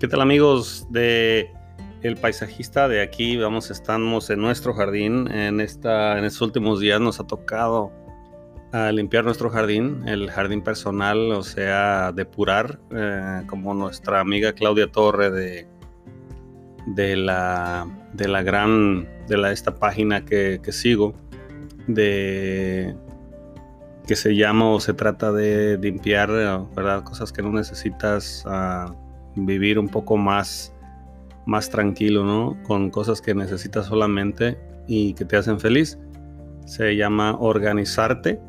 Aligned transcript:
¿Qué 0.00 0.08
tal 0.08 0.22
amigos 0.22 0.86
de 0.88 1.52
El 2.00 2.16
Paisajista 2.16 2.88
de 2.88 3.02
aquí? 3.02 3.36
Vamos, 3.36 3.70
estamos 3.70 4.30
en 4.30 4.40
nuestro 4.40 4.72
jardín. 4.72 5.30
En, 5.30 5.60
esta, 5.60 6.16
en 6.16 6.24
estos 6.24 6.40
últimos 6.40 6.80
días 6.80 7.02
nos 7.02 7.20
ha 7.20 7.26
tocado 7.26 7.92
ah, 8.72 8.90
limpiar 8.92 9.26
nuestro 9.26 9.50
jardín, 9.50 10.08
el 10.08 10.30
jardín 10.30 10.62
personal, 10.62 11.30
o 11.32 11.42
sea, 11.42 12.12
depurar, 12.12 12.80
eh, 12.92 13.42
como 13.46 13.74
nuestra 13.74 14.20
amiga 14.20 14.54
Claudia 14.54 14.90
Torre 14.90 15.30
de, 15.30 15.68
de, 16.86 17.16
la, 17.16 17.86
de 18.14 18.26
la 18.26 18.42
gran, 18.42 19.06
de 19.28 19.36
la, 19.36 19.52
esta 19.52 19.74
página 19.74 20.24
que, 20.24 20.62
que 20.62 20.72
sigo, 20.72 21.12
de 21.88 22.96
que 24.06 24.16
se 24.16 24.34
llama 24.34 24.70
o 24.70 24.80
se 24.80 24.94
trata 24.94 25.30
de 25.30 25.76
limpiar, 25.76 26.30
¿verdad? 26.74 27.04
Cosas 27.04 27.32
que 27.32 27.42
no 27.42 27.52
necesitas. 27.52 28.46
Uh, 28.46 29.09
vivir 29.34 29.78
un 29.78 29.88
poco 29.88 30.16
más, 30.16 30.74
más 31.46 31.70
tranquilo, 31.70 32.24
¿no? 32.24 32.56
Con 32.64 32.90
cosas 32.90 33.20
que 33.20 33.34
necesitas 33.34 33.86
solamente 33.86 34.58
y 34.86 35.14
que 35.14 35.24
te 35.24 35.36
hacen 35.36 35.60
feliz. 35.60 35.98
Se 36.66 36.96
llama 36.96 37.36
organizarte. 37.38 38.40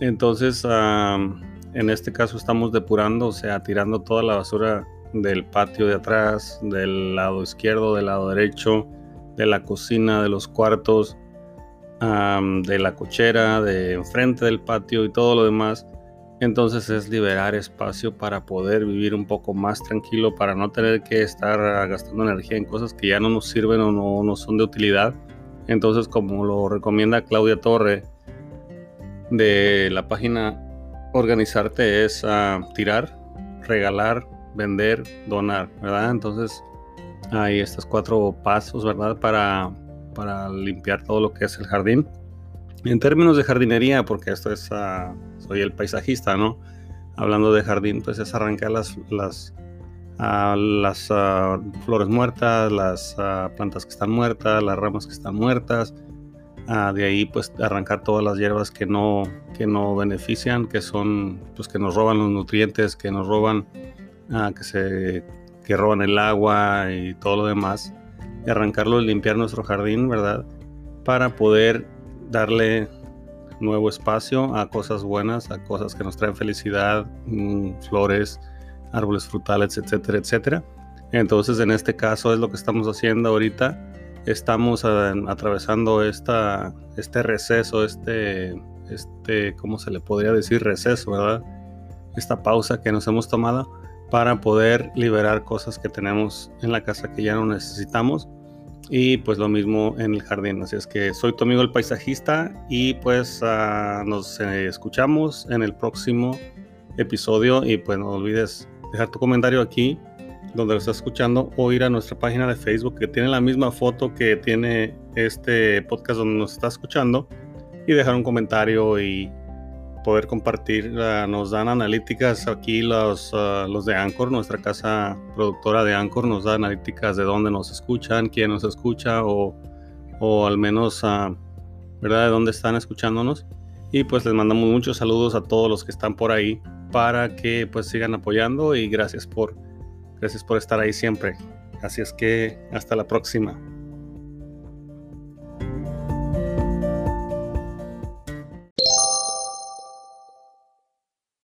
Entonces, 0.00 0.64
en 0.64 1.90
este 1.90 2.12
caso 2.12 2.36
estamos 2.36 2.72
depurando, 2.72 3.28
o 3.28 3.32
sea, 3.32 3.62
tirando 3.62 4.00
toda 4.00 4.22
la 4.22 4.36
basura 4.36 4.86
del 5.12 5.44
patio 5.44 5.86
de 5.86 5.94
atrás, 5.94 6.58
del 6.62 7.14
lado 7.14 7.42
izquierdo, 7.42 7.94
del 7.94 8.06
lado 8.06 8.30
derecho, 8.30 8.86
de 9.36 9.46
la 9.46 9.62
cocina, 9.62 10.22
de 10.22 10.28
los 10.28 10.48
cuartos, 10.48 11.16
de 12.00 12.78
la 12.80 12.94
cochera, 12.96 13.60
de 13.60 13.92
enfrente 13.92 14.44
del 14.44 14.60
patio 14.60 15.04
y 15.04 15.12
todo 15.12 15.36
lo 15.36 15.44
demás 15.44 15.86
entonces 16.42 16.90
es 16.90 17.08
liberar 17.08 17.54
espacio 17.54 18.18
para 18.18 18.44
poder 18.44 18.84
vivir 18.84 19.14
un 19.14 19.26
poco 19.26 19.54
más 19.54 19.80
tranquilo, 19.80 20.34
para 20.34 20.56
no 20.56 20.72
tener 20.72 21.04
que 21.04 21.22
estar 21.22 21.88
gastando 21.88 22.24
energía 22.24 22.56
en 22.56 22.64
cosas 22.64 22.92
que 22.92 23.06
ya 23.10 23.20
no 23.20 23.28
nos 23.28 23.48
sirven 23.48 23.80
o 23.80 23.92
no, 23.92 24.24
no 24.24 24.34
son 24.34 24.58
de 24.58 24.64
utilidad. 24.64 25.14
Entonces, 25.68 26.08
como 26.08 26.44
lo 26.44 26.68
recomienda 26.68 27.22
Claudia 27.22 27.60
Torre 27.60 28.02
de 29.30 29.88
la 29.92 30.08
página 30.08 30.60
Organizarte, 31.12 32.04
es 32.04 32.24
ah, 32.24 32.58
tirar, 32.74 33.16
regalar, 33.62 34.26
vender, 34.56 35.04
donar, 35.28 35.68
¿verdad? 35.80 36.10
Entonces, 36.10 36.60
hay 37.30 37.60
estos 37.60 37.86
cuatro 37.86 38.34
pasos, 38.42 38.84
¿verdad? 38.84 39.16
Para, 39.16 39.70
para 40.12 40.48
limpiar 40.48 41.04
todo 41.04 41.20
lo 41.20 41.32
que 41.32 41.44
es 41.44 41.56
el 41.56 41.68
jardín. 41.68 42.04
En 42.84 42.98
términos 42.98 43.36
de 43.36 43.44
jardinería, 43.44 44.04
porque 44.04 44.32
esto 44.32 44.52
es... 44.52 44.68
Uh, 44.72 45.31
soy 45.46 45.60
el 45.60 45.72
paisajista, 45.72 46.36
¿no? 46.36 46.58
Hablando 47.16 47.52
de 47.52 47.62
jardín, 47.62 48.02
pues 48.02 48.18
es 48.18 48.34
arrancar 48.34 48.70
las, 48.70 48.96
las, 49.10 49.54
ah, 50.18 50.54
ah, 51.10 51.60
flores 51.84 52.08
muertas, 52.08 52.72
las 52.72 53.16
ah, 53.18 53.50
plantas 53.56 53.84
que 53.84 53.90
están 53.90 54.10
muertas, 54.10 54.62
las 54.62 54.78
ramas 54.78 55.06
que 55.06 55.12
están 55.12 55.34
muertas. 55.34 55.94
de 56.94 57.04
ahí, 57.04 57.26
pues 57.26 57.52
arrancar 57.60 58.02
todas 58.02 58.24
las 58.24 58.38
hierbas 58.38 58.70
que 58.70 58.86
no, 58.86 59.24
que 59.56 59.66
no 59.66 59.94
benefician, 59.96 60.66
que 60.66 60.80
son, 60.80 61.40
pues 61.56 61.68
que 61.68 61.78
nos 61.78 61.94
roban 61.94 62.18
los 62.18 62.30
nutrientes, 62.30 62.96
que 62.96 63.10
nos 63.10 63.26
roban, 63.26 63.66
que 64.56 64.64
se, 64.64 65.24
que 65.64 65.76
roban 65.76 66.02
el 66.02 66.18
agua 66.18 66.92
y 66.92 67.14
todo 67.14 67.36
lo 67.36 67.46
demás. 67.46 67.92
Arrancarlo 68.46 69.00
y 69.00 69.06
limpiar 69.06 69.36
nuestro 69.36 69.62
jardín, 69.62 70.08
¿verdad? 70.08 70.44
Para 71.04 71.36
poder 71.36 71.86
darle 72.30 72.88
nuevo 73.62 73.88
espacio 73.88 74.54
a 74.54 74.68
cosas 74.68 75.02
buenas, 75.02 75.50
a 75.50 75.62
cosas 75.64 75.94
que 75.94 76.04
nos 76.04 76.16
traen 76.16 76.36
felicidad, 76.36 77.06
mm, 77.26 77.80
flores, 77.88 78.40
árboles 78.92 79.26
frutales, 79.26 79.78
etcétera, 79.78 80.18
etcétera. 80.18 80.64
Entonces, 81.12 81.60
en 81.60 81.70
este 81.70 81.94
caso 81.96 82.32
es 82.32 82.38
lo 82.38 82.48
que 82.48 82.56
estamos 82.56 82.86
haciendo 82.86 83.30
ahorita. 83.30 83.78
Estamos 84.26 84.84
atravesando 84.84 86.02
esta, 86.02 86.74
este 86.96 87.22
receso, 87.22 87.84
este, 87.84 88.54
este, 88.90 89.54
¿cómo 89.56 89.78
se 89.78 89.90
le 89.90 90.00
podría 90.00 90.32
decir? 90.32 90.62
Receso, 90.62 91.12
¿verdad? 91.12 91.42
Esta 92.16 92.42
pausa 92.42 92.80
que 92.80 92.92
nos 92.92 93.06
hemos 93.06 93.28
tomado 93.28 93.70
para 94.10 94.40
poder 94.40 94.90
liberar 94.94 95.44
cosas 95.44 95.78
que 95.78 95.88
tenemos 95.88 96.50
en 96.60 96.72
la 96.72 96.82
casa 96.84 97.10
que 97.12 97.22
ya 97.22 97.34
no 97.34 97.46
necesitamos 97.46 98.28
y 98.94 99.16
pues 99.16 99.38
lo 99.38 99.48
mismo 99.48 99.96
en 99.98 100.12
el 100.12 100.22
jardín. 100.22 100.62
Así 100.62 100.76
es 100.76 100.86
que 100.86 101.14
soy 101.14 101.34
tu 101.34 101.44
amigo 101.44 101.62
el 101.62 101.72
paisajista 101.72 102.52
y 102.68 102.92
pues 102.92 103.40
ah, 103.42 104.04
nos 104.06 104.38
eh, 104.38 104.66
escuchamos 104.66 105.48
en 105.50 105.62
el 105.62 105.74
próximo 105.74 106.38
episodio 106.98 107.64
y 107.64 107.78
pues 107.78 107.98
no 107.98 108.10
olvides 108.10 108.68
dejar 108.92 109.10
tu 109.10 109.18
comentario 109.18 109.62
aquí 109.62 109.98
donde 110.54 110.74
lo 110.74 110.78
estás 110.78 110.96
escuchando 110.96 111.50
o 111.56 111.72
ir 111.72 111.82
a 111.82 111.88
nuestra 111.88 112.18
página 112.18 112.46
de 112.46 112.54
Facebook 112.54 112.98
que 112.98 113.08
tiene 113.08 113.30
la 113.30 113.40
misma 113.40 113.72
foto 113.72 114.12
que 114.12 114.36
tiene 114.36 114.94
este 115.16 115.80
podcast 115.80 116.18
donde 116.18 116.38
nos 116.38 116.52
está 116.52 116.68
escuchando 116.68 117.26
y 117.86 117.94
dejar 117.94 118.14
un 118.14 118.22
comentario 118.22 119.00
y 119.00 119.32
poder 120.02 120.26
compartir. 120.26 120.92
nos 121.28 121.50
dan 121.50 121.68
analíticas 121.68 122.46
aquí 122.48 122.82
los, 122.82 123.30
ah, 123.34 123.66
los 123.68 123.84
de 123.84 123.94
Anchor, 123.94 124.30
nuestra 124.30 124.58
casa 124.58 125.16
productora 125.34 125.84
de 125.84 125.94
Anchor 125.94 126.26
nos 126.26 126.44
da 126.44 126.54
analíticas 126.54 127.16
de 127.16 127.24
dónde 127.24 127.50
nos 127.50 127.70
escuchan, 127.70 128.28
quién 128.28 128.50
nos 128.50 128.64
escucha 128.64 129.24
o, 129.24 129.54
o 130.20 130.46
al 130.46 130.58
menos, 130.58 131.02
uh, 131.02 131.36
¿verdad?, 132.00 132.24
de 132.24 132.30
dónde 132.30 132.50
están 132.50 132.76
escuchándonos. 132.76 133.46
Y 133.90 134.04
pues 134.04 134.24
les 134.24 134.32
mandamos 134.34 134.68
muchos 134.68 134.96
saludos 134.96 135.34
a 135.34 135.42
todos 135.42 135.68
los 135.68 135.84
que 135.84 135.90
están 135.90 136.14
por 136.14 136.32
ahí 136.32 136.60
para 136.90 137.36
que 137.36 137.66
pues 137.66 137.88
sigan 137.88 138.14
apoyando 138.14 138.74
y 138.74 138.88
gracias 138.88 139.26
por, 139.26 139.54
gracias 140.20 140.42
por 140.42 140.58
estar 140.58 140.80
ahí 140.80 140.92
siempre. 140.92 141.34
Así 141.82 142.00
es 142.00 142.12
que 142.12 142.58
hasta 142.72 142.96
la 142.96 143.06
próxima. 143.06 143.58